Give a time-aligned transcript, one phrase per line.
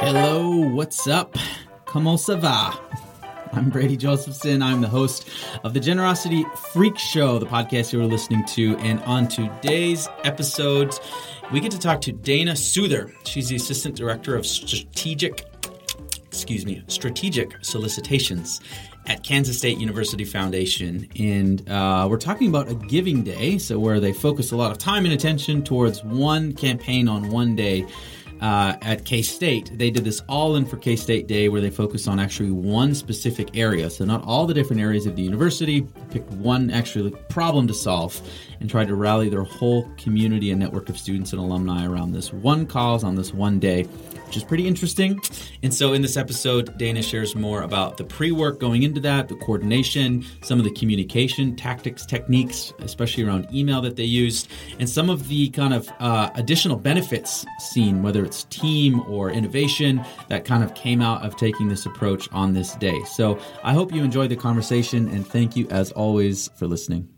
[0.00, 1.36] Hello, what's up?
[1.84, 2.72] Comment ça va?
[3.52, 4.62] I'm Brady Josephson.
[4.62, 5.28] I'm the host
[5.64, 8.76] of the Generosity Freak Show, the podcast you're listening to.
[8.76, 10.94] And on today's episode,
[11.52, 13.12] we get to talk to Dana Suther.
[13.24, 15.44] She's the Assistant Director of Strategic,
[16.28, 18.60] excuse me, Strategic Solicitations
[19.08, 21.08] at Kansas State University Foundation.
[21.18, 24.78] And uh, we're talking about a giving day, so where they focus a lot of
[24.78, 27.84] time and attention towards one campaign on one day
[28.40, 29.76] uh, at K State.
[29.76, 32.94] They did this all in for K State Day where they focused on actually one
[32.94, 33.90] specific area.
[33.90, 38.20] So, not all the different areas of the university, picked one actually problem to solve
[38.60, 42.32] and tried to rally their whole community and network of students and alumni around this
[42.32, 43.84] one cause on this one day,
[44.26, 45.18] which is pretty interesting.
[45.62, 49.28] And so, in this episode, Dana shares more about the pre work going into that,
[49.28, 54.88] the coordination, some of the communication tactics, techniques, especially around email that they used, and
[54.88, 60.44] some of the kind of uh, additional benefits seen, whether it's team or innovation, that
[60.44, 63.00] kind of came out of taking this approach on this day.
[63.04, 67.17] So, I hope you enjoyed the conversation, and thank you as always for listening.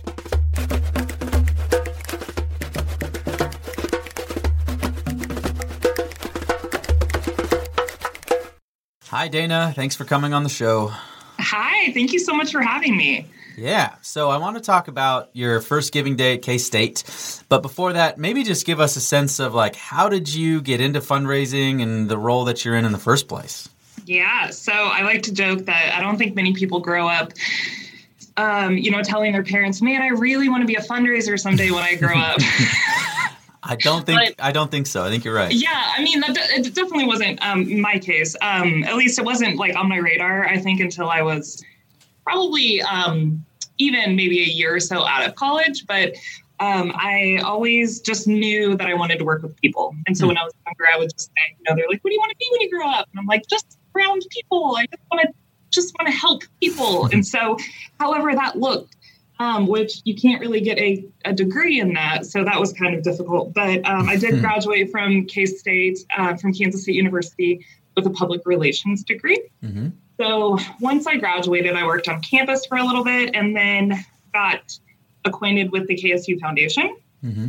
[9.11, 9.73] Hi, Dana.
[9.75, 10.89] Thanks for coming on the show.
[11.37, 13.27] Hi, thank you so much for having me.
[13.57, 17.03] Yeah, so I want to talk about your first giving day at K State.
[17.49, 20.79] But before that, maybe just give us a sense of like how did you get
[20.79, 23.67] into fundraising and the role that you're in in the first place?
[24.05, 27.33] Yeah, so I like to joke that I don't think many people grow up
[28.37, 31.69] um, you know, telling their parents, "Man, I really want to be a fundraiser someday
[31.69, 32.39] when I grow up."
[33.63, 35.03] I don't think but, I don't think so.
[35.03, 35.53] I think you're right.
[35.53, 38.35] Yeah, I mean, that, it definitely wasn't um, my case.
[38.41, 40.47] Um, at least it wasn't like on my radar.
[40.47, 41.63] I think until I was
[42.23, 43.45] probably um,
[43.77, 45.85] even maybe a year or so out of college.
[45.85, 46.15] But
[46.59, 49.95] um, I always just knew that I wanted to work with people.
[50.07, 50.29] And so mm.
[50.29, 52.19] when I was younger, I would just say, you know, they're like, "What do you
[52.19, 54.75] want to be when you grow up?" And I'm like, "Just around people.
[54.75, 55.33] I just want to
[55.71, 57.57] just want to help people." and so,
[57.99, 58.95] however that looked
[59.41, 62.27] um, which you can't really get a, a, degree in that.
[62.27, 63.55] So that was kind of difficult.
[63.55, 64.41] But um, I did hmm.
[64.41, 67.65] graduate from K State, uh, from Kansas State University,
[67.95, 69.41] with a public relations degree.
[69.63, 69.89] Mm-hmm.
[70.19, 74.77] So once I graduated, I worked on campus for a little bit and then got
[75.25, 76.95] acquainted with the KSU Foundation.
[77.23, 77.47] Mm-hmm.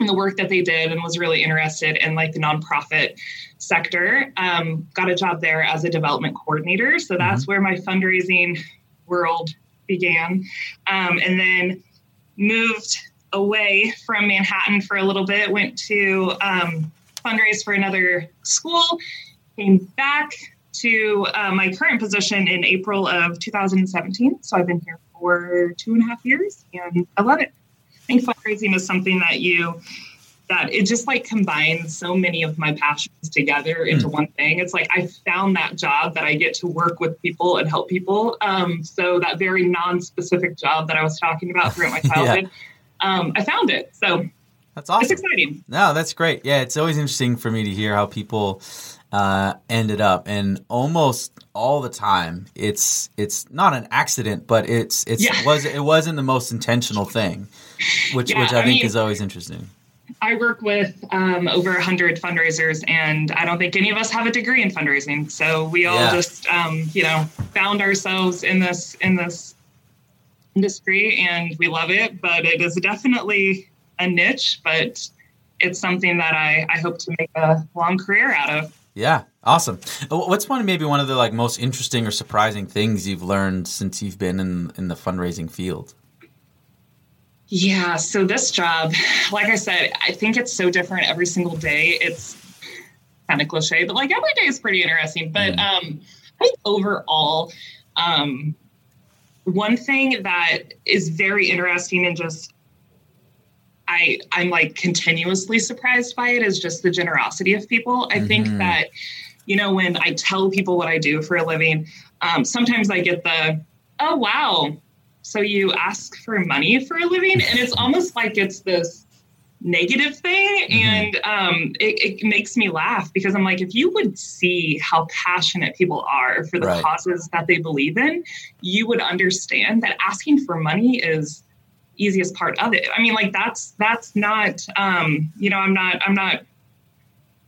[0.00, 3.18] And the work that they did, and was really interested in like the nonprofit
[3.58, 4.32] sector.
[4.36, 6.98] Um, got a job there as a development coordinator.
[6.98, 7.52] So that's mm-hmm.
[7.52, 8.58] where my fundraising
[9.06, 9.50] world
[9.90, 10.44] began.
[10.86, 11.82] Um, and then
[12.36, 12.96] moved
[13.32, 16.90] away from Manhattan for a little bit, went to um,
[17.24, 18.84] fundraise for another school,
[19.56, 20.30] came back
[20.72, 24.42] to uh, my current position in April of 2017.
[24.42, 27.52] So I've been here for two and a half years and I love it.
[27.94, 29.80] I think fundraising is something that you
[30.50, 34.12] that it just like combines so many of my passions together into mm.
[34.12, 34.58] one thing.
[34.58, 37.88] It's like I found that job that I get to work with people and help
[37.88, 38.36] people.
[38.40, 42.50] Um, so that very non-specific job that I was talking about throughout my childhood,
[43.00, 43.18] yeah.
[43.20, 43.94] um, I found it.
[43.94, 44.28] So
[44.74, 45.04] that's awesome.
[45.04, 45.64] It's exciting.
[45.68, 46.44] No, that's great.
[46.44, 48.60] Yeah, it's always interesting for me to hear how people
[49.12, 55.04] uh, ended up, and almost all the time, it's it's not an accident, but it's
[55.06, 55.44] it's yeah.
[55.46, 57.46] was it wasn't the most intentional thing,
[58.14, 59.68] which yeah, which I, I think mean, is always interesting.
[60.22, 64.26] I work with um, over 100 fundraisers, and I don't think any of us have
[64.26, 65.30] a degree in fundraising.
[65.30, 66.12] So we all yeah.
[66.12, 69.54] just, um, you know, found ourselves in this in this
[70.54, 72.20] industry, and we love it.
[72.20, 75.08] But it is definitely a niche, but
[75.60, 78.76] it's something that I, I hope to make a long career out of.
[78.94, 79.78] Yeah, awesome.
[80.10, 84.02] What's one maybe one of the like most interesting or surprising things you've learned since
[84.02, 85.94] you've been in in the fundraising field?
[87.50, 87.96] Yeah.
[87.96, 88.94] So this job,
[89.32, 91.98] like I said, I think it's so different every single day.
[92.00, 92.36] It's
[93.28, 95.32] kind of cliche, but like every day is pretty interesting.
[95.32, 95.58] But mm.
[95.58, 96.00] um,
[96.40, 97.52] I think overall,
[97.96, 98.54] um,
[99.44, 102.52] one thing that is very interesting and just
[103.88, 108.08] I I'm like continuously surprised by it is just the generosity of people.
[108.12, 108.26] I mm-hmm.
[108.26, 108.90] think that
[109.46, 111.88] you know when I tell people what I do for a living,
[112.20, 113.60] um, sometimes I get the
[113.98, 114.76] oh wow
[115.30, 119.06] so you ask for money for a living and it's almost like it's this
[119.62, 120.72] negative thing mm-hmm.
[120.72, 125.06] and um, it, it, makes me laugh because i'm like if you would see how
[125.24, 126.82] passionate people are for the right.
[126.82, 128.24] causes that they believe in
[128.62, 131.44] you would understand that asking for money is
[132.00, 132.86] easiest part of it.
[132.96, 136.42] I mean, like that's that's not um, you know, I'm not I'm not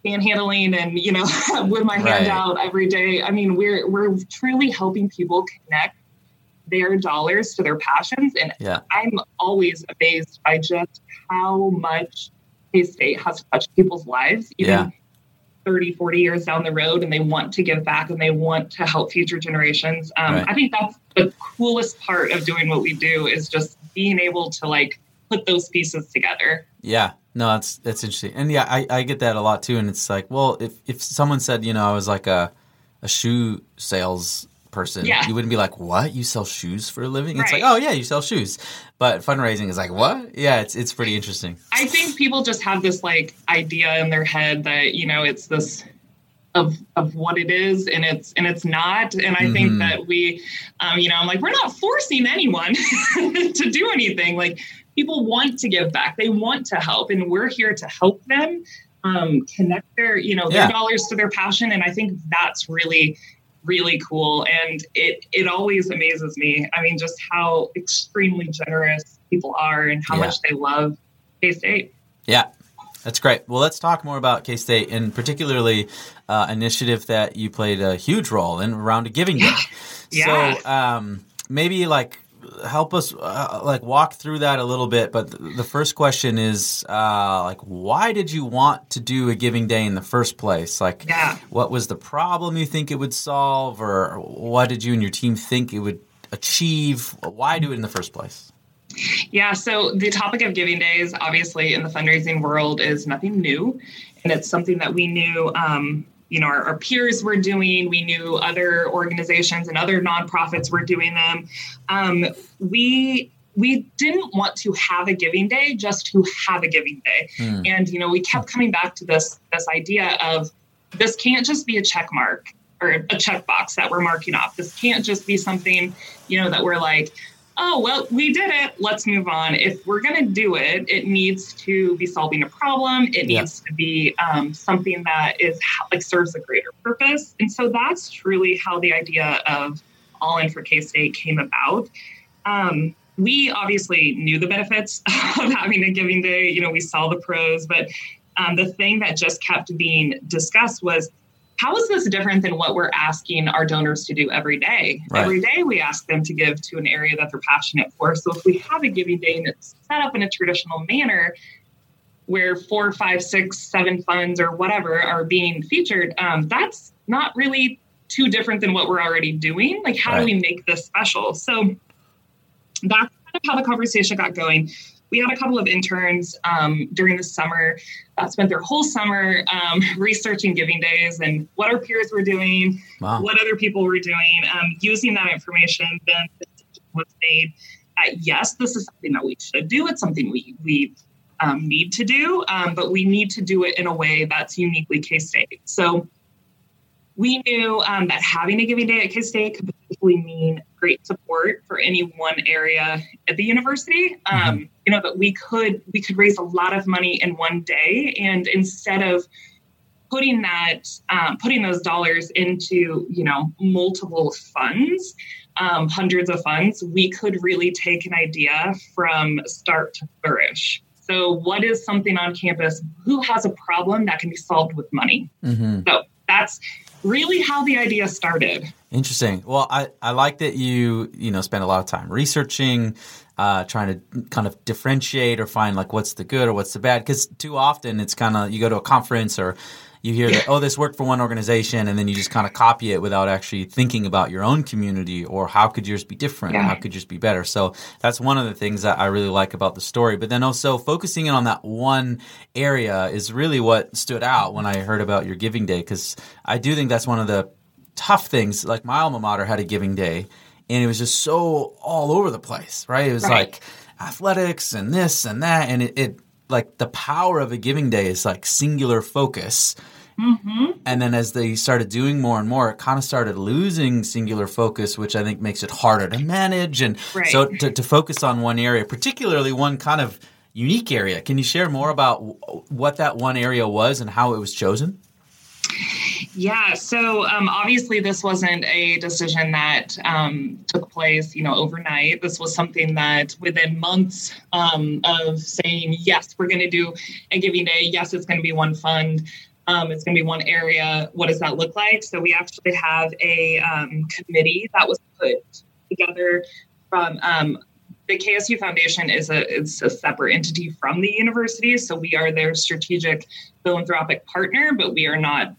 [0.04, 1.24] panhandling and you know
[1.68, 2.28] with my hand Right.
[2.28, 3.22] out every day.
[3.22, 5.96] I mean, we're we're truly helping people connect
[6.72, 8.80] their dollars to their passions, and Yeah.
[8.90, 12.30] I'm always amazed by just how much
[12.72, 14.90] K State has touched people's lives, even Yeah.
[15.64, 18.72] 30, 40 years down the road, and they want to give back and they want
[18.72, 20.10] to help future generations.
[20.16, 20.44] Um, Right.
[20.48, 24.50] I think that's the coolest part of doing what we do is just being able
[24.50, 24.98] to like
[25.30, 26.66] put those pieces together.
[26.80, 29.76] Yeah, no, that's that's interesting, and yeah, I, I get that a lot too.
[29.78, 32.50] And it's like, well, if if someone said, you know, I was like a
[33.02, 35.28] a shoe sales person, Yeah.
[35.28, 36.12] you wouldn't be like, what?
[36.12, 37.38] You sell shoes for a living?
[37.38, 38.58] It's like, oh yeah, you sell shoes,
[38.98, 40.36] but fundraising is like, what?
[40.36, 41.56] Yeah, it's it's pretty interesting.
[41.72, 45.46] I think people just have this like idea in their head that you know it's
[45.46, 45.84] this
[46.54, 49.52] of of what it is and it's and it's not and i Mhm.
[49.54, 50.42] think that we
[50.80, 52.74] um you know i'm like we're not forcing anyone
[53.14, 54.58] to do anything like
[54.94, 58.62] people want to give back they want to help and we're here to help them
[59.02, 60.70] um connect their you know their Yeah.
[60.72, 63.16] dollars to their passion and i think that's really
[63.64, 69.54] really cool and it it always amazes me i mean just how extremely generous people
[69.58, 70.20] are and how Yeah.
[70.26, 70.96] much they love
[71.40, 71.94] k-state
[72.26, 72.46] Yeah,
[73.04, 73.42] that's great.
[73.48, 75.88] Well, let's talk more about K State and particularly
[76.28, 79.50] uh, initiative that you played a huge role in around a Giving Day.
[80.12, 80.54] Yeah.
[80.56, 82.18] So um, maybe like
[82.66, 85.12] help us uh, like walk through that a little bit.
[85.12, 89.34] But th- the first question is uh, like, why did you want to do a
[89.34, 90.80] Giving Day in the first place?
[90.80, 91.36] Like, Yeah.
[91.50, 95.10] what was the problem you think it would solve, or what did you and your
[95.10, 96.00] team think it would
[96.32, 97.14] achieve?
[97.22, 98.52] Why do it in the first place?
[99.30, 103.80] Yeah, so the topic of giving days, obviously, in the fundraising world, is nothing new,
[104.22, 105.50] and it's something that we knew.
[105.54, 107.90] Um, you know, our, our peers were doing.
[107.90, 111.46] We knew other organizations and other nonprofits were doing them.
[111.90, 112.24] Um,
[112.58, 117.28] we we didn't want to have a giving day just to have a giving day,
[117.36, 117.60] Hmm.
[117.66, 120.50] and you know, we kept coming back to this this idea of
[120.96, 122.46] this can't just be a check mark
[122.80, 124.56] or a checkbox that we're marking off.
[124.56, 125.94] This can't just be something,
[126.28, 127.12] you know, that we're like,
[127.58, 128.72] oh, well, we did it.
[128.78, 129.54] Let's move on.
[129.54, 133.08] If we're going to do it, it needs to be solving a problem.
[133.12, 133.40] It Yeah.
[133.40, 135.58] needs to be um, something that is
[135.90, 137.34] like serves a greater purpose.
[137.40, 139.82] And so that's truly how the idea of
[140.20, 141.88] All In for K State came about.
[142.46, 145.02] Um, we obviously knew the benefits
[145.40, 146.48] of having a giving day.
[146.48, 147.88] You know, we saw the pros, but
[148.38, 151.10] um, the thing that just kept being discussed was
[151.56, 155.00] how is this different than what we're asking our donors to do every day?
[155.10, 155.22] Right.
[155.22, 158.14] Every day we ask them to give to an area that they're passionate for.
[158.16, 161.34] So if we have a giving day and it's set up in a traditional manner
[162.26, 167.78] where four, five, six, seven funds or whatever are being featured, um, that's not really
[168.08, 169.82] too different than what we're already doing.
[169.84, 170.20] Like, how Right.
[170.20, 171.34] do we make this special?
[171.34, 171.76] So
[172.82, 174.70] that's kind of how the conversation got going.
[175.12, 177.78] We had a couple of interns um, during the summer
[178.16, 182.82] that spent their whole summer um, researching giving days and what our peers were doing,
[183.00, 183.20] Wow.
[183.20, 185.86] what other people were doing, um, using that information.
[186.06, 187.52] Then the decision was made
[187.98, 189.86] that yes, this is something that we should do.
[189.86, 190.94] It's something we we
[191.40, 194.56] um, need to do, um, but we need to do it in a way that's
[194.56, 195.60] uniquely K State.
[195.66, 196.08] So
[197.16, 201.06] we knew um, that having a giving day at K State could potentially mean great
[201.06, 204.16] support for any one area at the university.
[204.26, 207.60] Um, You know that we could we could raise a lot of money in one
[207.60, 209.24] day, and instead of
[210.10, 215.14] putting that um, putting those dollars into you know multiple funds
[215.58, 221.32] um, hundreds of funds we could really take an idea from start to flourish so
[221.48, 222.80] what is something on campus?
[223.04, 225.30] Who has a problem that can be solved with money?
[225.42, 226.60] Hmm so that's
[227.04, 229.42] really how the idea started Interesting.
[229.46, 232.94] Well, I, I like that you you know spend a lot of time researching,
[233.38, 236.78] uh, trying to kind of differentiate or find like what's the good or what's the
[236.78, 236.98] bad.
[237.00, 239.56] Because too often it's kind of you go to a conference or
[240.02, 242.52] you hear that oh this worked for one organization and then you just kind of
[242.52, 246.54] copy it without actually thinking about your own community or how could yours be different
[246.54, 246.62] Yeah.
[246.64, 247.44] how could yours be better.
[247.44, 250.16] So that's one of the things that I really like about the story.
[250.18, 252.20] But then also focusing in on that one
[252.54, 256.58] area is really what stood out when I heard about your giving day because I
[256.58, 257.50] do think that's one of the
[257.94, 258.64] tough things.
[258.64, 260.26] Like my alma mater had a giving day,
[260.70, 263.08] and it was just so all over the place, right?
[263.08, 263.50] It was Right.
[263.52, 263.60] like
[264.00, 268.06] athletics and this and that, and it, it like the power of a giving day
[268.08, 269.74] is like singular focus.
[270.16, 274.02] hmm And then as they started doing more and more, it kind of started losing
[274.04, 276.82] singular focus, which I think makes it harder to manage.
[276.82, 277.26] And Right.
[277.26, 280.18] so to, to focus on one area, particularly one kind of
[280.52, 284.34] unique area, can you share more about w- what that one area was and how
[284.34, 285.00] it was chosen?
[286.34, 292.22] Yeah, so um, obviously this wasn't a decision that um, took place, you know, overnight.
[292.22, 296.94] This was something that within months um, of saying yes, we're going to do
[297.30, 297.82] a giving day.
[297.82, 299.28] Yes, it's going to be one fund.
[299.66, 301.10] Um, it's going to be one area.
[301.12, 302.02] What does that look like?
[302.02, 306.44] So we actually have a um, committee that was put together
[306.90, 307.58] from um,
[308.08, 312.32] the KSU Foundation is a it's a separate entity from the university, so we are
[312.32, 313.26] their strategic
[313.64, 315.54] philanthropic partner, but we are not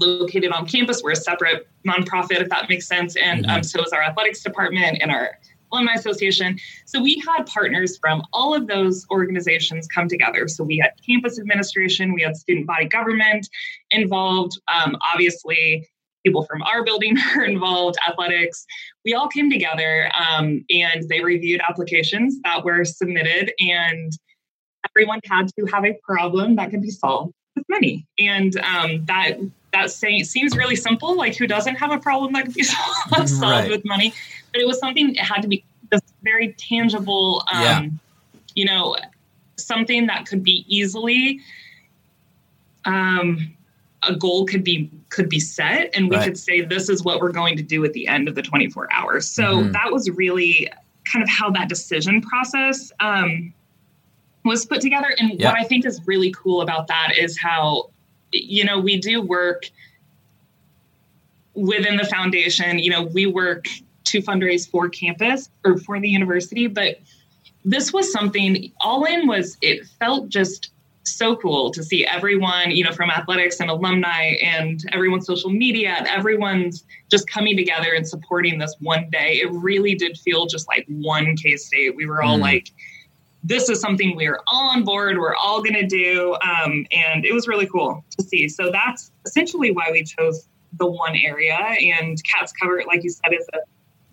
[0.00, 1.02] located on campus.
[1.02, 3.56] We're a separate nonprofit, if that makes sense, and mm-hmm.
[3.56, 5.38] um, so is our athletics department and our
[5.72, 6.58] alumni association.
[6.86, 10.48] So we had partners from all of those organizations come together.
[10.48, 13.48] So we had campus administration, we had student body government
[13.90, 15.86] involved, um, obviously
[16.24, 18.66] people from our building are involved, athletics.
[19.04, 24.12] We all came together um, and they reviewed applications that were submitted, and
[24.90, 28.06] everyone had to have a problem that could be solved with money.
[28.18, 29.38] And um, that
[29.72, 31.16] that saying seems really simple.
[31.16, 33.70] Like who doesn't have a problem that could be solved, right.
[33.70, 34.14] with money?
[34.52, 37.44] But it was something that had to be this very tangible.
[37.52, 37.86] Um, yeah.
[38.54, 38.96] You know,
[39.56, 41.40] something that could be easily
[42.84, 43.54] um,
[44.02, 46.24] a goal could be could be set and we right.
[46.24, 48.88] could say this is what we're going to do at the end of the 24
[48.92, 49.72] hours so mm-hmm.
[49.72, 50.70] that was really
[51.10, 53.52] kind of how that decision process um,
[54.44, 57.90] was put together and what i think is really cool about that is how
[58.32, 59.64] you know we do work
[61.54, 63.64] within the foundation you know we work
[64.04, 67.00] to fundraise for campus or for the university but
[67.64, 70.70] this was something all in was it felt just
[71.08, 75.94] so cool to see everyone, you know, from athletics and alumni and everyone's social media
[75.98, 79.40] and everyone's just coming together and supporting this one day.
[79.42, 81.96] It really did feel just like one K State.
[81.96, 82.42] We were all mm.
[82.42, 82.70] like,
[83.48, 85.18] this is something we're all on board.
[85.18, 86.34] We're all going to do.
[86.34, 88.48] Um, and it was really cool to see.
[88.48, 91.56] So that's essentially why we chose the one area.
[91.56, 93.58] And Cats' Cupboard, like you said, is a,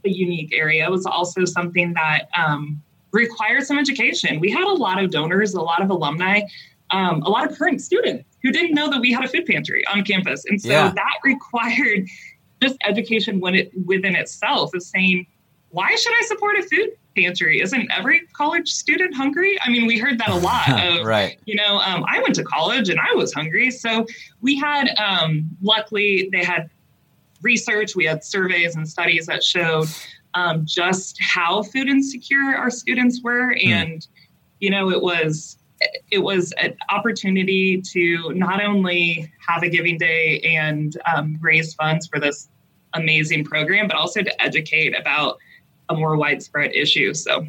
[0.07, 0.85] a unique area.
[0.85, 4.39] It was also something that um, required some education.
[4.39, 6.41] We had a lot of donors, a lot of alumni
[6.91, 9.83] um, a lot of current students who didn't know that we had a food pantry
[9.87, 10.45] on campus.
[10.45, 10.91] And so yeah.
[10.91, 12.07] that required
[12.61, 15.27] just education when it, within itself of saying,
[15.69, 17.61] why should I support a food pantry?
[17.61, 19.57] Isn't every college student hungry?
[19.61, 20.65] I mean, we heard that a lot.
[20.85, 21.39] Of, right.
[21.45, 23.71] You know, um, I went to college and I was hungry.
[23.71, 24.05] So
[24.41, 26.69] we had, um, luckily, they had
[27.41, 29.87] research, we had surveys and studies that showed
[30.33, 33.55] um, just how food insecure our students were.
[33.55, 33.67] Mm.
[33.67, 34.07] And,
[34.59, 35.57] you know, it was
[36.11, 42.07] it was an opportunity to not only have a giving day and um, raise funds
[42.07, 42.49] for this
[42.93, 45.37] amazing program, but also to educate about
[45.89, 47.13] a more widespread issue.
[47.13, 47.47] So,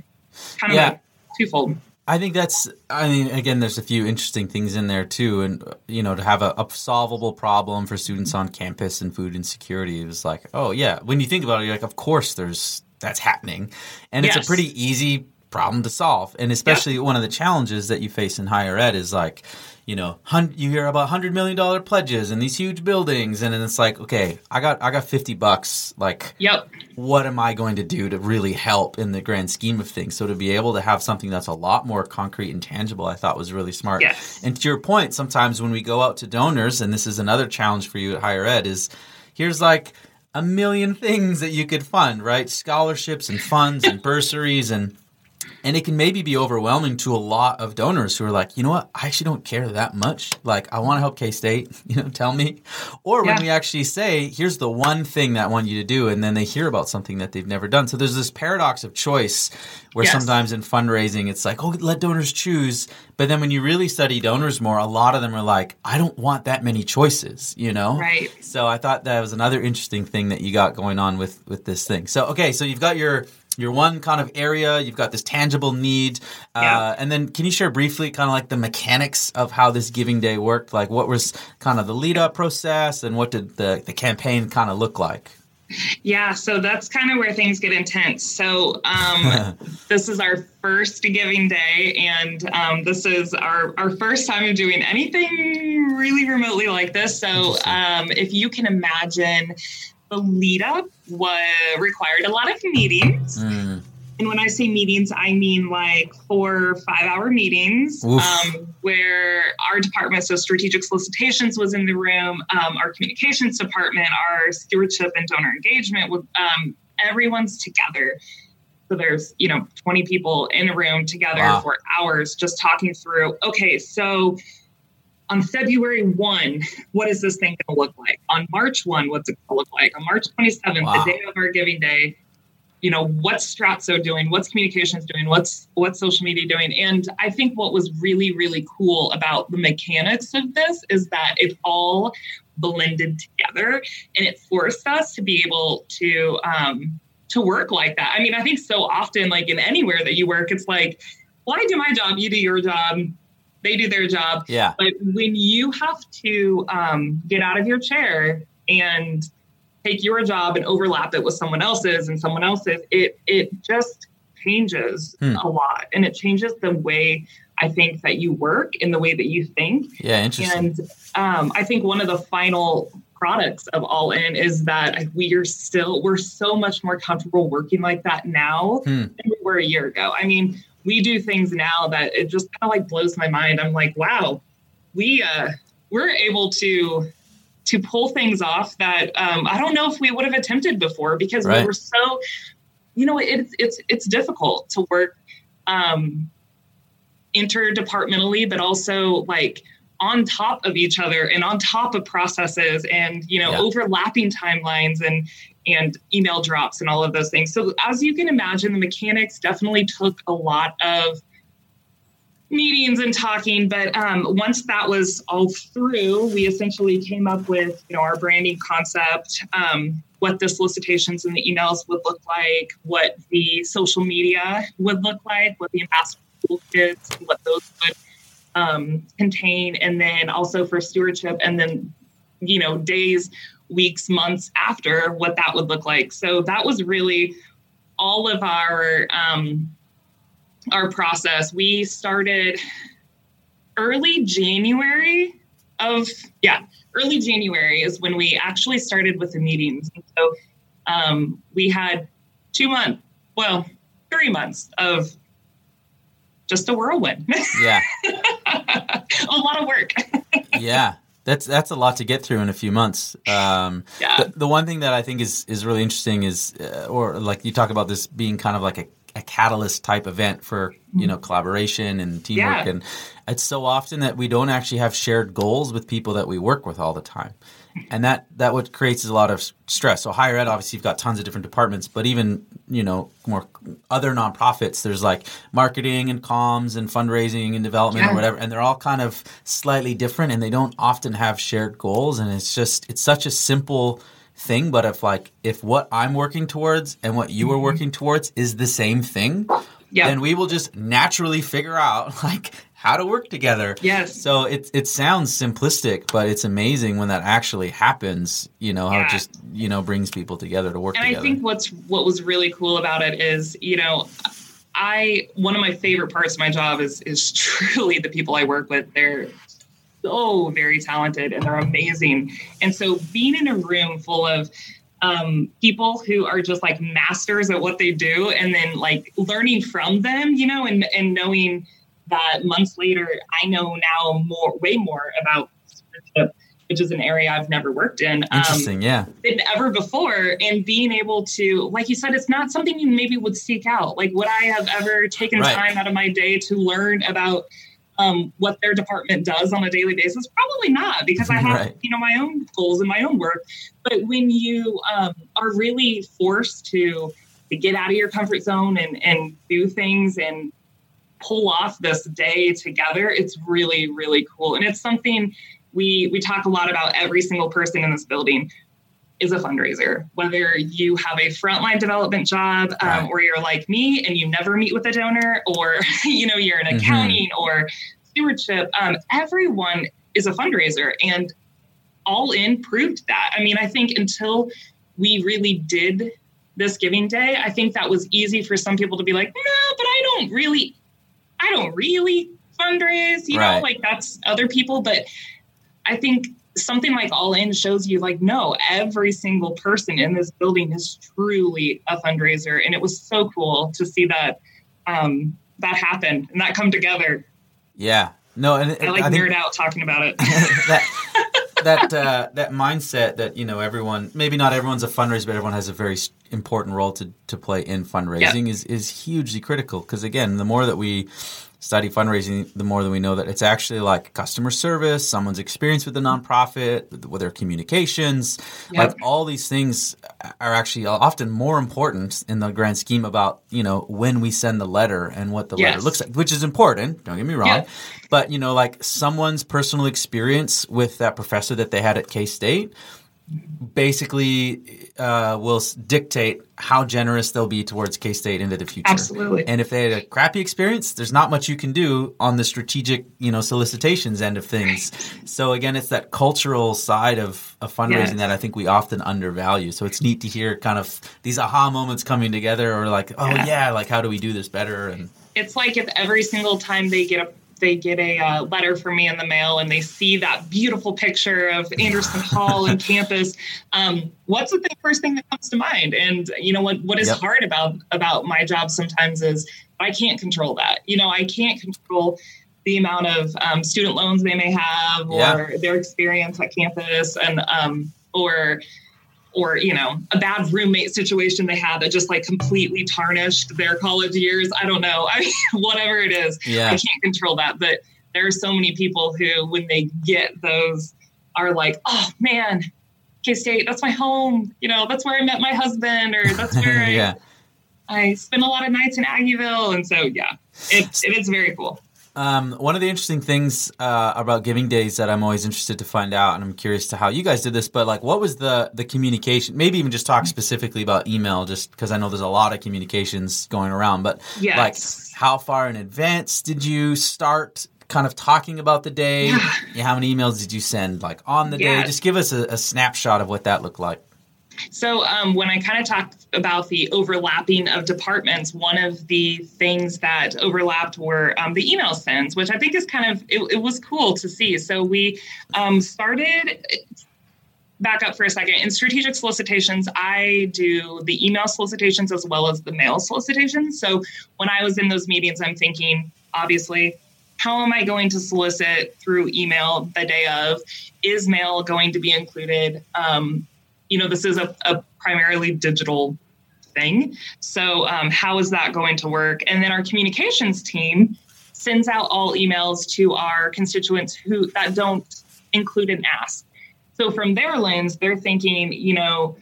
[0.59, 0.99] kind of yeah.
[1.39, 1.77] twofold.
[2.09, 2.69] I think that's.
[2.89, 6.23] I mean, again, there's a few interesting things in there too, and you know, to
[6.23, 10.71] have a, a solvable problem for students on campus and food insecurity is like, oh
[10.71, 11.01] yeah.
[11.03, 13.73] When you think about it, you're like, of course, there's that's happening,
[14.13, 14.37] and yes.
[14.37, 16.37] it's a pretty easy problem to solve.
[16.39, 17.01] And especially yeah.
[17.01, 19.43] one of the challenges that you face in higher ed is like,
[19.87, 23.55] you know, hun- you hear about hundred million dollar pledges and these huge buildings, and
[23.55, 25.95] then it's like, okay, I got I got fifty bucks.
[25.97, 29.79] Like, yep, what am I going to do to really help in the grand scheme
[29.79, 30.17] of things?
[30.17, 33.15] So to be able to have something that's a lot more concrete and tangible, I
[33.15, 34.03] thought was really smart.
[34.03, 34.41] Yes.
[34.43, 37.47] And to your point, sometimes when we go out to donors, and this is another
[37.47, 38.89] challenge for you at higher ed, is
[39.35, 39.93] here's like
[40.35, 42.51] a million things that you could fund, right?
[42.51, 44.97] Scholarships and funds and bursaries and
[45.67, 48.63] and it can maybe be overwhelming to a lot of donors who are like, you
[48.63, 50.31] know what, I actually don't care that much.
[50.45, 52.63] Like, I want to help K State, you know, tell me.
[53.03, 53.35] Or yeah.
[53.35, 56.23] when we actually say, here's the one thing that I want you to do, and
[56.23, 57.89] then they hear about something that they've never done.
[57.89, 59.51] So there's this paradox of choice
[59.93, 60.13] where yes.
[60.13, 62.87] sometimes in fundraising, it's like, oh, let donors choose.
[63.17, 65.99] But then when you really study donors more, a lot of them are like, I
[65.99, 67.99] don't want that many choices, you know?
[67.99, 68.31] Right.
[68.41, 71.65] So I thought that was another interesting thing that you got going on with, with
[71.65, 72.07] this thing.
[72.07, 73.27] So, okay, so you've got your
[73.57, 74.81] your one kind of area.
[74.81, 76.21] You've got this tangible need,
[76.55, 76.95] uh, yeah.
[76.99, 80.21] and then can you share briefly kind of like the mechanics of how this Giving
[80.21, 80.73] Day worked?
[80.73, 84.49] Like, what was kind of the lead up process, and what did the the campaign
[84.49, 85.31] kind of look like?
[86.03, 88.25] Yeah, so that's kind of where things get intense.
[88.25, 89.59] So um,
[89.89, 94.55] this is our first Giving Day, and um, this is our our first time of
[94.55, 97.19] doing anything really remotely like this.
[97.19, 99.55] So um, if you can imagine
[100.09, 103.43] the lead up was required a lot of meetings.
[103.43, 103.83] Mm.
[104.19, 109.79] And when I say meetings, I mean like four, five hour meetings um, where our
[109.79, 115.27] department, so strategic solicitations was in the room, um, our communications department, our stewardship and
[115.27, 118.19] donor engagement, with, um, everyone's together.
[118.89, 121.61] So there's, you know, 20 people in a room together wow.
[121.61, 124.39] for hours just talking through, okay, so
[125.31, 126.61] on February 1,
[126.93, 128.21] what is this thing going to look like?
[128.29, 129.97] On March 1, what's it going to look like?
[129.99, 131.05] On March 27th, Wow.
[131.05, 132.17] the day of our giving day,
[132.83, 134.31] you know, what's Stratso doing?
[134.31, 135.27] What's communications doing?
[135.27, 136.73] What's what's social media doing?
[136.75, 141.35] And I think what was really, really cool about the mechanics of this is that
[141.39, 142.13] it all
[142.59, 143.83] blended together
[144.17, 148.15] and it forced us to be able to um, to work like that.
[148.17, 151.01] I mean, I think so often, like in anywhere that you work, it's like,
[151.47, 152.99] well, I do my job, you do your job,
[153.67, 154.45] they do their job.
[154.49, 154.75] Yeah.
[154.79, 159.23] But when you have to um, get out of your chair and
[159.85, 164.07] take your job and overlap it with someone else's and someone else's, it it just
[164.43, 165.37] changes Hmm.
[165.37, 167.27] a lot, and it changes the way
[167.59, 169.87] I think that you work and the way that you think.
[170.01, 170.59] Yeah, interesting.
[170.59, 170.81] And
[171.15, 175.45] um, I think one of the final products of All In is that we are
[175.45, 179.01] still we're so much more comfortable working like that now Hmm.
[179.17, 180.13] than we were a year ago.
[180.21, 183.61] I mean, we do things now that it just kind of like blows my mind.
[183.61, 184.41] I'm like, wow,
[184.95, 185.49] we uh,
[185.91, 187.11] we're able to
[187.67, 191.17] to pull things off that um, I don't know if we would have attempted before
[191.17, 191.61] because Right.
[191.61, 192.21] we were so,
[192.95, 195.17] you know, it's it's it's difficult to work
[195.67, 196.31] um,
[197.35, 199.63] interdepartmentally, but also like
[199.99, 203.61] on top of each other and on top of processes and you know Yeah.
[203.61, 205.27] overlapping timelines and
[205.67, 207.53] and email drops and all of those things.
[207.53, 211.21] So as you can imagine, the mechanics definitely took a lot of
[212.51, 217.85] meetings and talking but um, once that was all through we essentially came up with
[217.89, 222.73] you know our branding concept um, what the solicitations and the emails would look like
[222.83, 227.97] what the social media would look like what the ambassador toolkits what those would
[228.55, 231.93] um, contain and then also for stewardship and then
[232.41, 233.31] you know days
[233.69, 237.35] weeks months after what that would look like so that was really
[237.99, 239.77] all of our um,
[240.73, 241.53] our process.
[241.53, 242.59] We started
[243.77, 245.41] early January
[245.79, 246.09] of
[246.43, 246.63] yeah,
[246.95, 249.91] early January is when we actually started with the meetings.
[249.95, 250.35] And so
[250.87, 252.09] um, we had
[252.53, 253.03] two months,
[253.37, 253.67] well,
[254.11, 255.11] three months of
[256.47, 257.29] just a whirlwind.
[257.61, 257.83] yeah.
[258.47, 259.93] a lot of work.
[260.59, 260.95] yeah
[261.27, 264.17] that's that's a lot to get through in a few months um, Yeah.
[264.25, 267.45] the, the one thing that i think is is really interesting is uh, or like
[267.45, 271.07] you talk about this being kind of like a, a catalyst type event for you
[271.07, 272.65] know collaboration and teamwork.
[272.65, 272.71] Yeah.
[272.71, 272.83] and
[273.29, 276.65] it's so often that we don't actually have shared goals with people that we work
[276.65, 277.35] with all the time
[277.91, 280.85] and that that what creates is a lot of stress so higher ed obviously you've
[280.85, 283.47] got tons of different departments but even you know more
[283.91, 288.61] other nonprofits there's like marketing and comms and fundraising and development or whatever and they're
[288.61, 292.89] all kind of slightly different and they don't often have shared goals and it's just
[292.89, 294.01] it's such a simple
[294.37, 297.63] thing but if like if what i'm working towards and what you are mm-hmm.
[297.63, 299.49] working towards is the same thing
[299.91, 300.09] Yeah.
[300.09, 304.21] then we will just naturally figure out like how to work together Yes.
[304.21, 308.49] so it it sounds simplistic, but it's amazing when that actually happens.
[308.61, 311.19] You know how it just you know brings people together to work and together.
[311.19, 314.09] I think what's what was really cool about it is, you know,
[314.75, 318.45] I one of my favorite parts of my job is is truly the people I
[318.45, 318.93] work with.
[318.95, 319.29] They're
[320.07, 322.31] so very talented and they're amazing.
[322.63, 324.51] And so being in a room full of
[325.03, 329.63] um, people who are just like masters at what they do, and then like learning
[329.63, 331.67] from them, you know, and and knowing
[332.09, 333.09] that months later,
[333.43, 336.35] I know now more, way more about stewardship,
[336.71, 338.23] which is an area I've never worked in.
[338.31, 342.51] Um, Interesting, yeah, than ever before and being able to like you said it's not
[342.51, 345.55] something you maybe would seek out like would i have ever taken Right.
[345.55, 347.45] time out of my day to learn about
[347.99, 350.27] um, what their department does on a daily basis?
[350.29, 351.77] Probably not because i have Right.
[351.83, 353.45] you know my own goals and my own work.
[353.85, 357.13] But when you um, are really forced to
[357.51, 360.53] to get out of your comfort zone and and do things and
[361.21, 364.55] pull off this day together it's really really cool.
[364.55, 365.35] And it's something
[365.73, 368.51] we we talk a lot about every single person in this building
[369.21, 373.09] is a fundraiser whether you have a frontline development job um, Right.
[373.11, 376.59] or you're like me and you never meet with a donor or you know you're
[376.61, 376.79] in Mhm.
[376.81, 377.67] accounting or
[378.05, 381.33] stewardship um, everyone is a fundraiser and
[382.05, 384.51] all in proved that i mean i think until
[384.97, 386.11] we really did
[386.57, 389.75] this giving day i think that was easy for some people to be like no
[389.79, 390.75] but i don't really
[391.41, 393.57] i don't really fundraise you Right.
[393.57, 395.05] know like that's other people but
[395.87, 396.27] i think
[396.57, 400.99] something like all in shows you like no every single person in this building is
[401.15, 402.65] truly a fundraiser.
[402.65, 404.41] And it was so cool to see that
[404.87, 407.27] um that happen and that come together.
[407.77, 408.11] Yeah.
[408.37, 410.17] No, and i like I think nerd out talking about it.
[410.69, 410.83] That
[411.65, 415.53] that uh, that mindset that you know everyone maybe not everyone's a fundraiser, but everyone
[415.53, 415.97] has a very
[416.31, 420.67] important role to to play in fundraising is is hugely critical because again, the more
[420.67, 421.09] that we
[421.59, 425.85] study fundraising, the more that we know that it's actually like customer service, someone's experience
[425.85, 428.39] with the nonprofit, with their communications,
[428.71, 428.79] Yep.
[428.89, 429.97] like all these things
[430.41, 434.61] are actually often more important in the grand scheme about you know when we send
[434.61, 437.03] the letter and what the letter looks like, which is important.
[437.05, 437.65] Don't get me wrong, Yeah.
[438.11, 442.27] But you know, like someone's personal experience with that professor that they had at K
[442.27, 442.73] State
[443.75, 448.89] basically uh, will dictate how generous they'll be towards K State into the future.
[448.91, 449.47] Absolutely.
[449.47, 452.45] And if they had a crappy experience, there's not much you can do on the
[452.45, 454.93] strategic, you know, solicitations end of things.
[455.25, 458.15] So again, it's that cultural side of, of fundraising Yes.
[458.19, 459.73] that I think we often undervalue.
[459.73, 463.35] So it's neat to hear kind of these aha moments coming together, or like, oh
[463.35, 463.47] Yeah.
[463.47, 464.89] yeah, like how do we do this better?
[464.89, 468.77] And it's like if every single time they get a they get a uh, letter
[468.77, 472.79] from me in the mail and they see that beautiful picture of Anderson Hall and
[472.85, 473.35] campus.
[473.73, 475.95] Um, what's the thing, first thing that comes to mind?
[475.95, 476.81] And you know what?
[476.83, 477.19] What is Yep.
[477.19, 479.49] hard about about my job sometimes is
[479.81, 480.81] I can't control that.
[480.87, 482.19] You know, I can't control
[482.65, 485.57] the amount of um, student loans they may have or Yeah.
[485.61, 488.61] their experience at campus and um, or
[489.37, 493.77] or you know a bad roommate situation they had that just like completely tarnished their
[493.77, 494.51] college years.
[494.61, 495.07] I don't know.
[495.13, 496.67] I mean whatever it is Yeah.
[496.67, 497.59] i can't control that.
[497.61, 497.81] But
[498.15, 500.95] there are so many people who when they get those
[501.37, 502.63] are like oh man
[503.25, 504.55] k-state that's my home.
[504.61, 507.15] You know that's where i met my husband or that's where I, yeah.
[507.89, 509.75] I spent a lot of nights in aggieville.
[509.75, 510.37] And so yeah
[510.71, 511.81] it, it is very cool
[512.17, 515.85] Um, one of the interesting things uh, about giving days that I'm always interested to
[515.85, 518.37] find out, and I'm curious to how you guys did this, but like, what was
[518.37, 519.57] the the communication?
[519.57, 522.61] Maybe even just talk specifically about email, just because I know there's a lot of
[522.61, 524.03] communications going around.
[524.03, 524.57] But Yes.
[524.57, 524.77] like,
[525.21, 527.67] how far in advance did you start?
[527.89, 529.29] Kind of talking about the day.
[529.75, 529.85] Yeah.
[529.85, 531.03] How many emails did you send?
[531.03, 531.85] Like on the day, Yeah.
[531.85, 534.03] just give us a, a snapshot of what that looked like.
[534.71, 539.39] So, um, when I kind of talked about the overlapping of departments, one of the
[539.39, 543.53] things that overlapped were um, the email sends, which I think is kind of it,
[543.53, 544.59] it was cool to see.
[544.59, 545.21] So we
[545.55, 546.67] um, started.
[547.79, 548.55] Back up for a second.
[548.55, 553.79] In strategic solicitations, I do the email solicitations as well as the mail solicitations.
[553.79, 554.03] So
[554.39, 556.97] when I was in those meetings, I'm thinking, obviously,
[557.37, 560.63] how am I going to solicit through email the day of?
[561.03, 562.83] Is mail going to be included?
[562.95, 563.47] Um,
[563.89, 566.17] you know, this is a, a primarily digital
[566.75, 567.17] thing.
[567.41, 569.43] So, um, how is that going to work?
[569.47, 571.17] And then our communications team
[571.53, 575.07] sends out all emails to our constituents who that don't
[575.53, 576.45] include an ask.
[576.95, 579.37] So, from their lens, they're thinking, you know,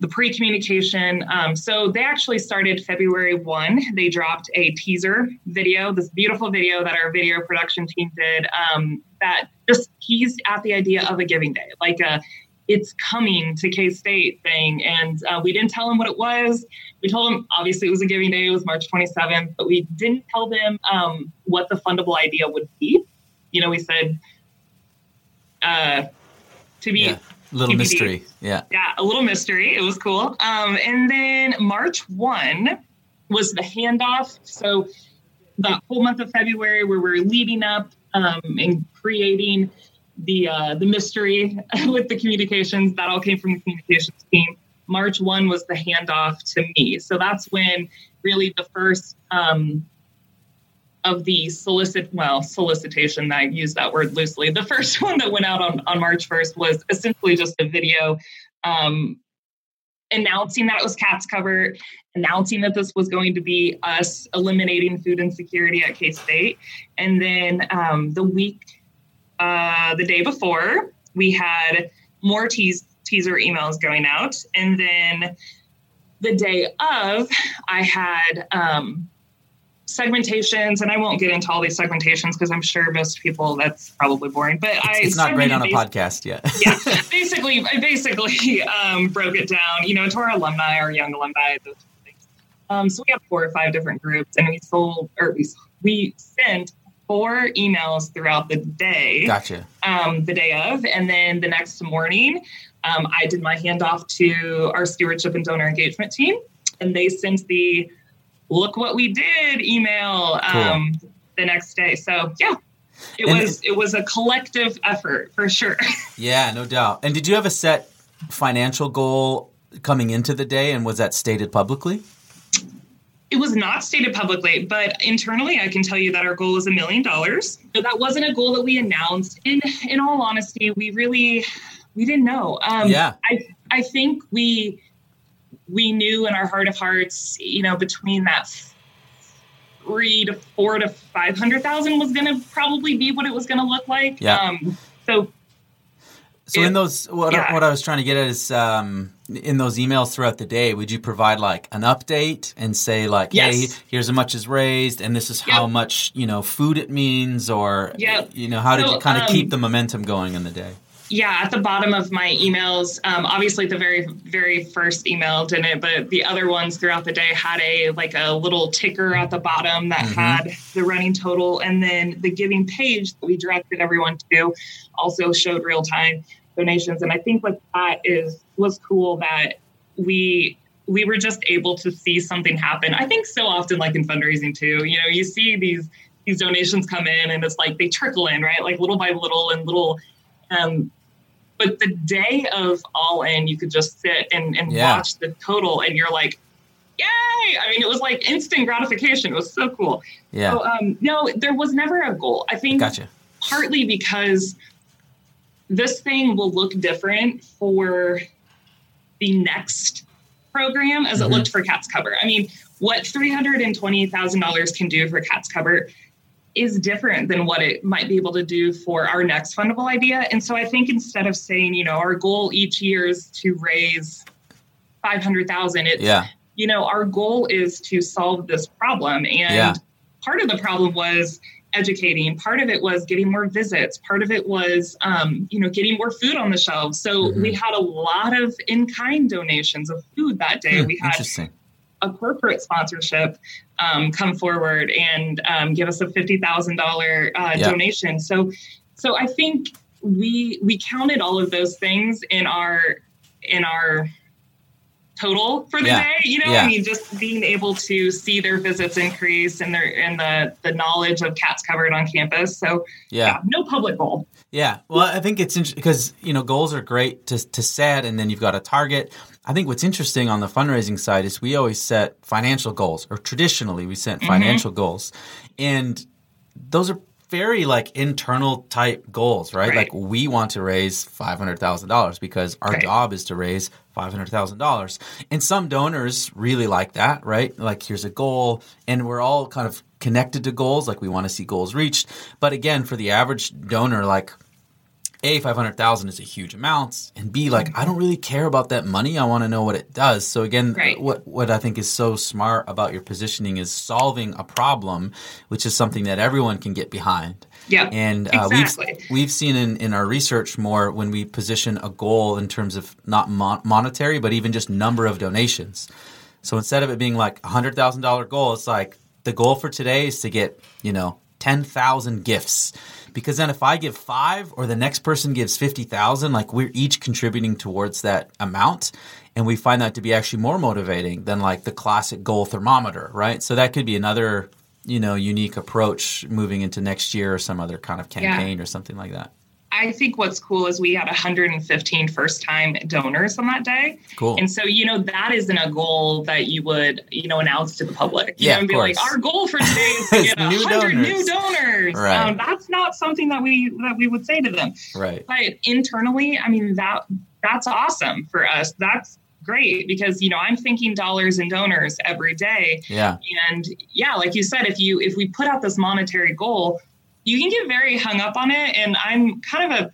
[0.00, 1.24] the pre-communication.
[1.30, 3.80] Um, so they actually started February one.
[3.94, 8.46] They dropped a teaser video, this beautiful video that our video production team did.
[8.72, 12.20] Um, that just teased at the idea of a giving day, like a
[12.68, 14.84] it's coming to K State thing.
[14.84, 16.64] And uh, we didn't tell them what it was.
[17.02, 18.46] We told them obviously it was a giving day.
[18.46, 22.68] It was March 27th, but we didn't tell them um, what the fundable idea would
[22.78, 23.02] be.
[23.50, 24.20] You know, we said
[25.62, 26.04] uh,
[26.82, 27.18] to be Yeah,
[27.52, 27.78] little TBD.
[27.78, 28.24] mystery.
[28.40, 29.74] Yeah, yeah, a little mystery.
[29.74, 30.36] It was cool.
[30.40, 32.78] Um, and then March 1
[33.30, 34.38] was the handoff.
[34.42, 34.88] So
[35.56, 39.70] the whole month of February, where we're leading up um, and creating
[40.24, 44.56] the uh, the mystery with the communications, that all came from the communications team.
[44.86, 46.98] March 1 was the handoff to me.
[46.98, 47.88] So that's when
[48.22, 49.84] really the first um,
[51.04, 55.44] of the solicit well solicitation i use that word loosely the first one that went
[55.44, 58.18] out on, on march 1st was essentially just a video
[58.64, 59.16] um,
[60.10, 61.78] announcing that it was Cats' Cupboard
[62.14, 66.58] announcing that this was going to be us eliminating food insecurity at k-state
[66.98, 68.77] and then um, the week
[69.38, 71.90] uh, the day before we had
[72.22, 75.36] more teas- teaser emails going out and then
[76.20, 77.28] the day of
[77.68, 79.08] i had um,
[79.86, 83.90] segmentations and i won't get into all these segmentations because i'm sure most people that's
[83.90, 86.44] probably boring but i it's not great on a podcast yet.
[86.64, 86.78] yeah,
[87.10, 91.56] basically, I basically um, broke it down, you know, to our alumni, our young alumni,
[91.64, 91.74] those
[92.04, 92.28] things.
[92.70, 95.46] Um, so we have four or five different groups, and we sold, or we
[95.82, 96.72] we sent
[97.08, 99.66] four emails throughout the day, gotcha.
[99.82, 102.44] um, the day of, and then the next morning,
[102.84, 106.36] um, I did my handoff to our stewardship and donor engagement team,
[106.80, 107.90] and they sent the
[108.50, 110.92] "Look what we did" email um,
[111.36, 111.96] the next day.
[111.96, 112.54] So yeah.
[113.16, 115.76] It And- was it was a collective effort for sure.
[116.20, 117.04] Yeah, no doubt.
[117.04, 117.88] And did you have a set
[118.28, 122.02] financial goal coming into the day, and was that stated publicly?
[123.30, 126.66] It was not stated publicly, but internally, I can tell you that our goal is
[126.66, 127.58] a million dollars.
[127.74, 129.40] That wasn't a goal that we announced.
[129.44, 131.44] In in all honesty, we really
[131.94, 132.58] we didn't know.
[132.62, 133.14] Um, Yeah.
[133.30, 134.82] I I think we
[135.68, 138.48] we knew in our heart of hearts, you know, between that
[139.84, 143.46] three to four to five hundred thousand was going to probably be what it was
[143.46, 144.20] going to look like.
[144.20, 144.40] Yeah.
[144.40, 145.30] Um, so
[146.46, 147.52] So in those, what, yeah.
[147.52, 150.74] what I was trying to get at is, um, in those emails throughout the day,
[150.74, 153.54] would you provide like an update and say like, Yes.
[153.74, 155.70] hey, here's how much is raised, and this is how Yep.
[155.70, 158.30] much you know food it means, or Yep.
[158.32, 160.50] you know, how did So, you kind of um, keep the momentum going in the
[160.50, 160.72] day?
[161.10, 165.80] yeah, at the bottom of my emails, um, obviously the very very first email didn't,
[165.80, 169.38] but the other ones throughout the day had a like a little ticker at the
[169.38, 170.14] bottom that Mhm.
[170.14, 174.52] had the running total, and then the giving page that we directed everyone to
[174.96, 176.24] also showed real time
[176.56, 177.02] donations.
[177.02, 179.54] And I think what that is was cool that
[179.96, 182.94] we we were just able to see something happen.
[182.94, 185.88] I think so often, like in fundraising too, you know, you see these
[186.26, 188.62] these donations come in and it's like they trickle in, right?
[188.62, 189.98] Like little by little and little.
[190.50, 190.90] Um,
[191.58, 194.96] but the day of all in, you could just sit and, and Yeah.
[194.96, 196.38] watch the total, and you're like,
[196.98, 197.04] "Yay!"
[197.58, 199.32] I mean, it was like instant gratification.
[199.32, 200.02] It was so cool.
[200.32, 202.46] Yeah, So, um, no, there was never a goal.
[202.48, 203.08] I think gotcha.
[203.40, 204.54] partly because
[205.68, 208.20] this thing will look different for
[209.20, 210.04] the next
[210.52, 211.26] program as Mhm.
[211.26, 212.16] it looked for Cats' Cupboard.
[212.20, 215.92] I mean, what $320,000 can do for Cats' Cupboard
[216.54, 220.26] is different than what it might be able to do for our next fundable idea.
[220.32, 223.54] And so I think instead of saying, you know, our goal each year is to
[223.60, 224.24] raise
[225.02, 226.26] 500,000, it's Yeah,
[226.56, 229.24] you know, our goal is to solve this problem.
[229.26, 229.74] And Yeah.
[230.22, 231.40] part of the problem was
[231.74, 232.36] educating.
[232.38, 233.98] Part of it was getting more visits.
[233.98, 237.00] Part of it was, um, you know, getting more food on the shelves.
[237.00, 237.42] So Mhm.
[237.42, 240.80] we had a lot of in-kind donations of food that day.
[240.80, 241.50] Hmm, we had interesting.
[242.00, 243.38] a corporate sponsorship
[243.80, 247.70] um, come forward and um, give us a fifty thousand dollar uh, Yeah.
[247.70, 248.18] donation.
[248.20, 248.50] So,
[248.94, 249.68] so I think
[250.00, 252.80] we we counted all of those things in our
[253.42, 254.08] in our
[255.18, 256.02] total for the Yeah.
[256.02, 256.14] day.
[256.24, 256.62] You know, Yeah.
[256.62, 260.72] I mean, just being able to see their visits increase and their and the the
[260.72, 262.56] knowledge of Cats' Cupboard on campus.
[262.58, 263.26] So, Yeah.
[263.26, 264.26] yeah, no public goal.
[264.50, 268.04] Yeah, well, I think it's interesting because you know goals are great to to set,
[268.04, 269.12] and then you've got a target.
[269.44, 273.18] I think what's interesting on the fundraising side is we always set financial goals, or
[273.18, 274.28] traditionally we set mm-hmm.
[274.28, 275.12] financial goals,
[275.58, 276.04] and
[276.56, 276.98] those are
[277.30, 279.68] very like internal type goals, right?
[279.68, 279.76] Right.
[279.76, 282.82] Like we want to raise five hundred thousand dollars because our Right.
[282.82, 284.98] job is to raise five hundred thousand dollars,
[285.30, 287.58] and some donors really like that, right?
[287.58, 291.24] Like here's a goal, and we're all kind of connected to goals, like we want
[291.24, 292.06] to see goals reached.
[292.40, 294.32] But again, for the average donor, like
[295.24, 298.46] a five hundred thousand is a huge amount, and B like I don't really care
[298.46, 299.18] about that money.
[299.18, 300.26] I want to know what it does.
[300.26, 301.00] So again, Right.
[301.00, 305.12] what what I think is so smart about your positioning is solving a problem,
[305.48, 307.46] which is something that everyone can get behind.
[307.66, 308.86] Yeah, And uh, Exactly.
[308.94, 312.76] we've we've seen in, in our research more when we position a goal in terms
[312.76, 315.88] of not mon- monetary, but even just number of donations.
[316.42, 319.56] So instead of it being like a hundred thousand dollar goal, it's like the goal
[319.56, 322.72] for today is to get you know ten thousand gifts.
[323.18, 326.70] Because then if I give five or the next person gives fifty thousand, like we're
[326.72, 328.92] each contributing towards that amount,
[329.34, 333.10] and we find that to be actually more motivating than like the classic goal thermometer,
[333.12, 333.42] right?
[333.42, 334.50] So that could be another
[334.84, 338.20] you know unique approach moving into next year or some other kind of Yeah.
[338.36, 339.32] campaign or something like that.
[339.70, 343.98] I think what's cool is we had 115 first time donors on that day.
[344.16, 344.36] Cool.
[344.38, 347.84] And so, you know, that isn't a goal that you would, you know, announce to
[347.84, 348.34] the public.
[348.38, 350.92] You Yeah, know, and be like, our goal for today is to get new 100
[350.92, 351.06] donors.
[351.08, 351.94] new donors.
[351.94, 352.16] Right.
[352.16, 354.72] Um, that's not something that we that we would say to them.
[354.96, 355.24] right.
[355.26, 357.04] But internally, I mean, that
[357.42, 358.72] that's awesome for us.
[358.78, 362.82] That's great because you know I'm thinking dollars and donors every day.
[362.88, 363.18] Yeah.
[363.50, 366.80] And yeah, like you said, if you if we put out this monetary goal,
[367.28, 368.76] you can get very hung up on it.
[368.76, 369.92] And I'm kind of a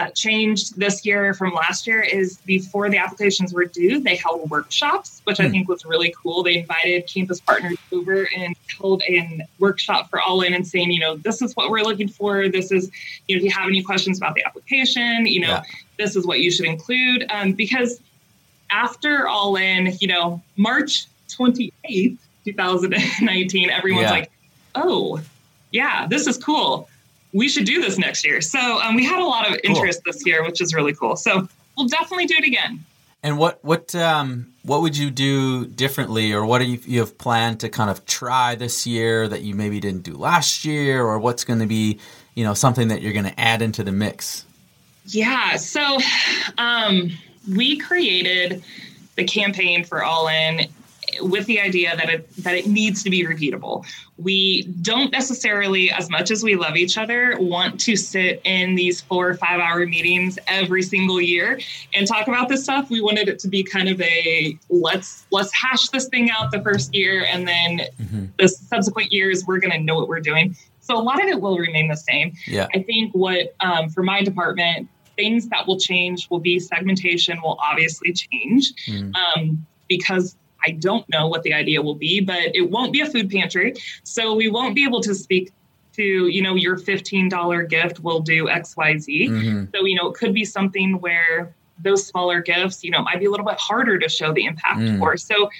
[0.00, 4.48] that changed this year from last year is before the applications were due, they held
[4.48, 5.50] workshops, which I Hmm.
[5.52, 6.42] think was really cool.
[6.42, 11.00] They invited campus partners over and held a workshop for all in and saying, you
[11.00, 12.48] know, this is what we're looking for.
[12.48, 12.90] This is,
[13.26, 15.62] you know, if you have any questions about the application, you know, Yeah.
[15.98, 17.26] this is what you should include.
[17.30, 18.00] Um, because
[18.72, 24.10] after all in, you know, March 28th, 2019, everyone's Yeah.
[24.12, 24.30] like,
[24.76, 25.20] oh,
[25.72, 26.89] yeah, this is cool.
[27.32, 28.40] We should do this next year.
[28.40, 31.16] So um, we had a lot of interest this year, which is really cool.
[31.16, 32.84] So we'll definitely do it again.
[33.22, 37.18] And what what um what would you do differently, or what do you, you have
[37.18, 41.18] planned to kind of try this year that you maybe didn't do last year, or
[41.18, 41.98] what's going to be
[42.34, 44.46] you know something that you're going to add into the mix?
[45.06, 45.56] Yeah.
[45.56, 45.98] So
[46.56, 47.10] um,
[47.54, 48.62] we created
[49.16, 50.68] the campaign for All In
[51.20, 53.84] with the idea that it that it needs to be repeatable.
[54.18, 59.00] We don't necessarily, as much as we love each other, want to sit in these
[59.00, 61.58] four or five hour meetings every single year
[61.94, 62.90] and talk about this stuff.
[62.90, 66.60] We wanted it to be kind of a let's let's hash this thing out the
[66.62, 68.28] first year and then Mhm.
[68.38, 70.54] the subsequent years we're going to know what we're doing.
[70.80, 72.32] So a lot of it will remain the same.
[72.46, 72.66] Yeah.
[72.74, 77.58] I think what um, for my department, things that will change will be segmentation will
[77.62, 79.14] obviously change Mm.
[79.16, 83.06] um, because I don't know what the idea will be, but it won't be a
[83.06, 83.74] food pantry.
[84.04, 85.52] So we won't be able to speak
[85.94, 89.28] to, you know, your $15 gift will do XYZ.
[89.28, 89.72] Mhm.
[89.74, 93.26] So, you know, it could be something where those smaller gifts, you know, might be
[93.26, 94.98] a little bit harder to show the impact Mm.
[94.98, 95.16] for.
[95.16, 95.50] So,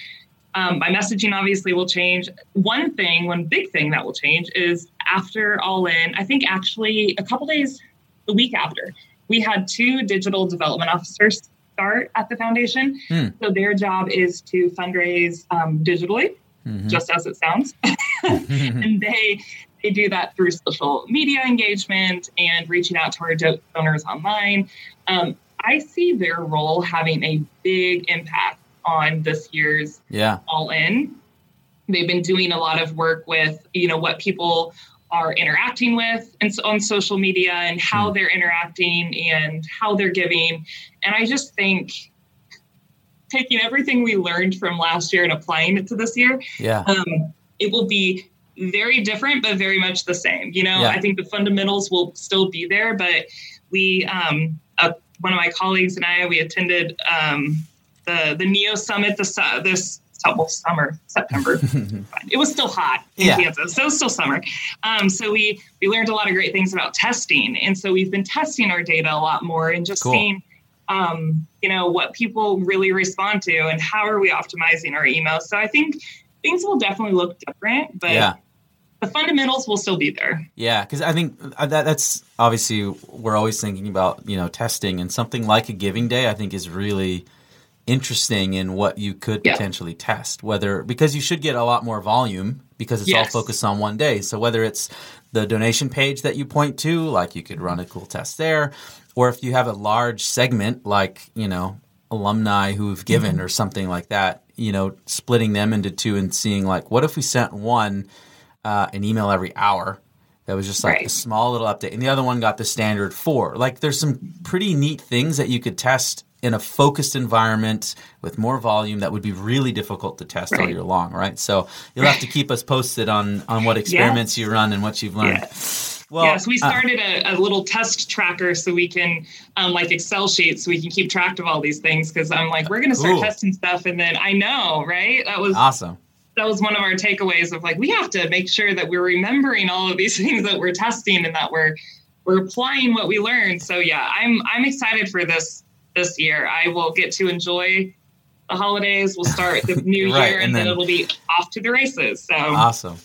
[0.53, 2.29] um, my messaging obviously will change.
[2.53, 7.15] One thing, one big thing that will change is after All In, I think actually
[7.17, 7.81] a couple days,
[8.27, 8.93] the week after,
[9.27, 11.49] we had two digital development officers
[11.81, 12.99] start at the foundation.
[13.07, 13.27] Hmm.
[13.41, 16.35] So, their job is to fundraise um, digitally,
[16.67, 16.87] Mhm.
[16.87, 17.73] just as it sounds
[18.23, 19.41] and they
[19.81, 24.69] they do that through social media engagement and reaching out to our donors online.
[25.07, 30.37] Um, I see their role having a big impact on this year's yeah.
[30.47, 31.15] All In.
[31.89, 34.75] They've been doing a lot of work with you know what people
[35.11, 38.13] are interacting with and so on social media and how Hmm.
[38.13, 40.65] they're interacting and how they're giving.
[41.03, 41.91] And I just think
[43.29, 46.83] taking everything we learned from last year and applying it to this year, Yeah.
[46.87, 48.25] um, it will be
[48.57, 50.51] very different, but very much the same.
[50.53, 50.89] You know, Yeah.
[50.89, 53.25] I think the fundamentals will still be there, but
[53.69, 57.63] we, um, uh, one of my colleagues and I, we attended um,
[58.05, 61.59] the the Neo Summit this uh, this well, summer September.
[62.31, 63.37] it was still hot in Yeah.
[63.37, 64.41] Kansas, so it's still summer.
[64.83, 68.11] Um, so we we learned a lot of great things about testing, and so we've
[68.11, 70.13] been testing our data a lot more and just Cool.
[70.13, 70.43] seeing
[70.89, 75.43] um, you know what people really respond to and how are we optimizing our emails.
[75.43, 76.01] So I think
[76.43, 78.33] things will definitely look different, but yeah.
[78.99, 80.49] the fundamentals will still be there.
[80.55, 84.99] Yeah, because I think uh, that that's obviously we're always thinking about you know testing
[84.99, 86.29] and something like a giving day.
[86.29, 87.25] I think is really
[87.87, 89.53] interesting in what you could Yeah.
[89.53, 90.43] potentially test.
[90.43, 93.33] Whether because you should get a lot more volume because it's Yes.
[93.35, 94.21] all focused on one day.
[94.21, 94.89] So whether it's
[95.31, 98.71] the donation page that you point to, like you could run a cool test there,
[99.15, 101.77] or if you have a large segment like you know
[102.09, 103.41] alumni who've given Mm-hmm.
[103.45, 107.15] or something like that, you know, splitting them into two and seeing like what if
[107.15, 108.07] we sent one
[108.65, 109.99] uh, an email every hour
[110.45, 113.13] that was just like a small little update, and the other one got the standard
[113.13, 113.55] four.
[113.55, 118.37] Like, there's some pretty neat things that you could test in a focused environment with
[118.37, 121.37] more volume that would be really difficult to test all year long, right?
[121.37, 125.01] So you'll have to keep us posted on on what experiments you run and what
[125.01, 125.39] you've learned.
[125.41, 125.91] Yes.
[126.11, 129.25] Well, yes, we uh, started a, a little test tracker so we can,
[129.55, 132.11] um, like Excel sheets, so we can keep track of all these things.
[132.11, 135.23] Because I'm like, we're going to start testing stuff, and then I know, right?
[135.23, 135.97] That was awesome.
[136.35, 139.03] that was one of our takeaways of like we have to make sure that we're
[139.03, 141.77] remembering all of these things that we're testing and that we're
[142.25, 143.61] we're applying what we learned.
[143.61, 145.63] So yeah, I'm I'm excited for this
[145.95, 146.47] this year.
[146.47, 147.93] I will get to enjoy
[148.49, 149.15] the holidays.
[149.17, 151.07] We'll start the new Right, year, and and, then, then- it'll be
[151.39, 152.23] off to the races.
[152.23, 152.97] So Awesome.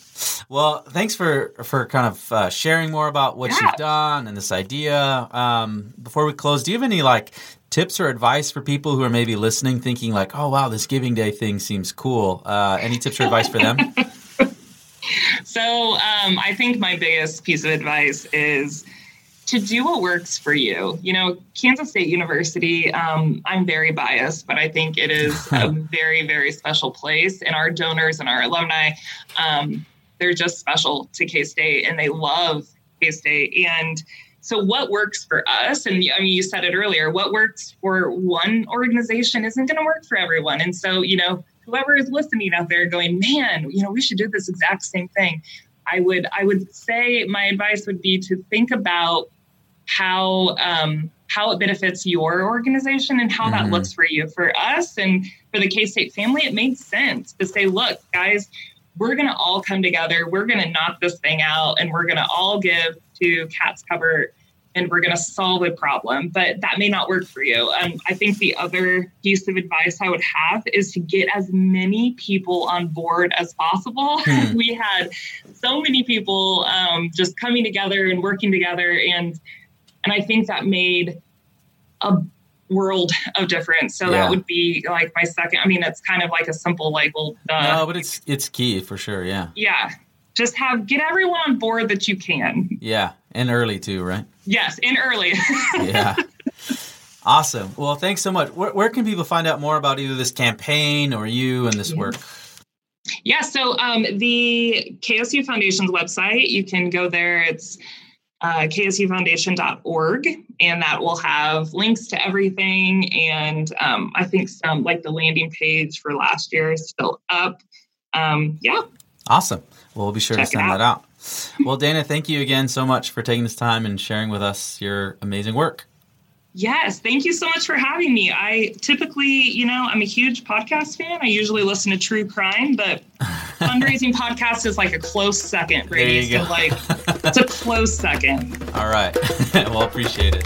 [0.49, 3.59] Well, thanks for for kind of uh, sharing more about what Yeah.
[3.63, 5.29] you've done and this idea.
[5.31, 7.33] Um, before we close, do you have any like
[7.69, 11.15] tips or advice for people who are maybe listening, thinking like, "Oh, wow, this Giving
[11.15, 12.43] Day thing seems cool"?
[12.47, 13.77] Uh, any tips or advice for them?
[15.45, 18.85] So um, I think my biggest piece of advice is
[19.47, 20.99] to do what works for you.
[21.03, 25.69] You know, Kansas State University, um, I'm very biased, but I think it is a
[25.91, 27.43] very, very special place.
[27.43, 28.91] And our donors and our alumni,
[29.39, 29.87] um,
[30.19, 32.67] they're just special to K State and they love
[33.01, 33.67] K State.
[33.69, 34.03] And
[34.41, 38.11] so, what works for us, and I mean, you said it earlier, what works for
[38.11, 40.61] one organization isn't going to work for everyone.
[40.61, 44.19] And so, you know, whoever is listening out there going, man, you know, we should
[44.19, 45.43] do this exact same thing.
[45.93, 49.29] I would, I would say my advice would be to think about
[49.87, 53.53] how um, how it benefits your organization and how Mhm.
[53.53, 54.29] that looks for you.
[54.29, 58.49] For us and for the K State family, it made sense to say, look, guys,
[58.97, 60.27] we're going to all come together.
[60.29, 63.83] We're going to knock this thing out, and we're going to all give to Cats'
[63.83, 64.33] Cupboard,
[64.75, 66.29] and we're going to solve a problem.
[66.29, 67.71] But that may not work for you.
[67.83, 71.51] Um, I think the other piece of advice I would have is to get as
[71.53, 74.21] many people on board as possible.
[74.25, 74.57] Hmm.
[74.57, 75.11] we had
[75.55, 79.39] so many people um, just coming together and working together, and
[80.07, 81.21] and I think that made
[82.01, 82.19] a
[82.71, 83.97] world of difference.
[83.99, 84.13] So Yeah.
[84.13, 85.59] that would be like my second.
[85.65, 87.77] I mean, it's kind of like a simple like, well, duh.
[87.77, 89.25] no, but it's it's key for sure.
[89.25, 89.91] Yeah, yeah,
[90.35, 92.69] just have get everyone on board that you can.
[92.81, 94.25] yeah, and early too, right?
[94.45, 95.33] Yes, in early.
[95.75, 96.15] yeah.
[97.25, 97.73] Awesome.
[97.77, 98.51] Well, thanks so much.
[98.53, 101.93] Where, where can people find out more about either this campaign or you and this
[101.93, 102.15] work?
[103.25, 107.43] Yeah, so um, the KSU Foundation's website, you can go there.
[107.43, 107.79] It's
[108.41, 110.27] uh, ksufoundation.org,
[110.61, 113.13] and that will have links to everything.
[113.15, 117.63] And um, I think some, like the landing page for last year, is still up.
[118.15, 118.83] Um, yeah,
[119.29, 119.63] Awesome.
[119.95, 120.79] Well, we'll be sure Check to send out.
[120.79, 121.05] that out.
[121.65, 124.81] Well, Dana, thank you again so much for taking this time and sharing with us
[124.81, 125.87] your amazing work.
[126.55, 128.31] yes, thank you so much for having me.
[128.33, 131.19] I typically, you know, I'm a huge podcast fan.
[131.21, 133.03] I usually listen to true crime, but
[133.59, 136.29] fundraising podcast is like a close second, Brady.
[136.29, 136.51] There you So, go.
[136.51, 138.63] like, it's a close second.
[138.75, 139.17] All right.
[139.55, 140.45] well, appreciate it.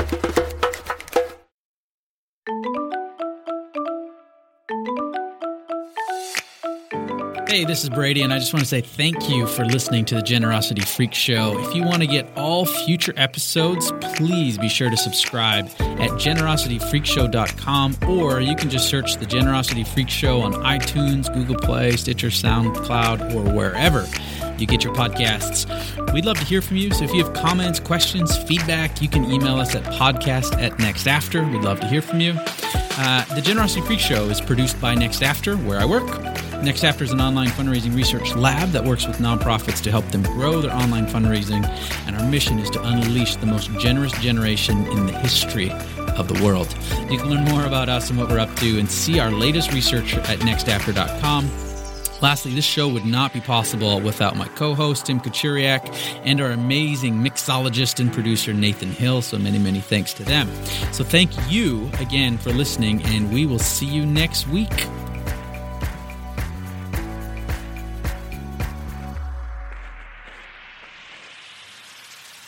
[7.50, 10.14] Hey, this is Brady, and I just want to say thank you for listening to
[10.14, 11.58] the Generosity Freak Show.
[11.58, 17.96] If you want to get all future episodes, please be sure to subscribe at generosityfreakshow.com,
[18.08, 23.34] or you can just search the Generosity Freak Show on iTunes, Google Play, Stitcher, SoundCloud,
[23.34, 24.06] or wherever
[24.56, 25.66] you get your podcasts.
[26.12, 29.24] We'd love to hear from you, so if you have comments, questions, feedback, you can
[29.28, 31.50] email us at podcast at nextafter.
[31.50, 32.34] We'd love to hear from you.
[32.36, 36.29] Uh, the Generosity Freak Show is produced by NextAfter, where I work.
[36.60, 40.60] NextAfter is an online fundraising research lab that works with nonprofits to help them grow
[40.60, 41.66] their online fundraising,
[42.06, 46.44] and our mission is to unleash the most generous generation in the history of the
[46.44, 46.76] world.
[47.10, 49.72] You can learn more about us and what we're up to and see our latest
[49.72, 51.50] research at nextafter.com.
[52.20, 56.50] Lastly, this show would not be possible without my co host, Tim Kachuriak, and our
[56.50, 59.22] amazing mixologist and producer, Nathan Hill.
[59.22, 60.46] So many, many thanks to them.
[60.92, 64.86] So thank you again for listening, and we will see you next week.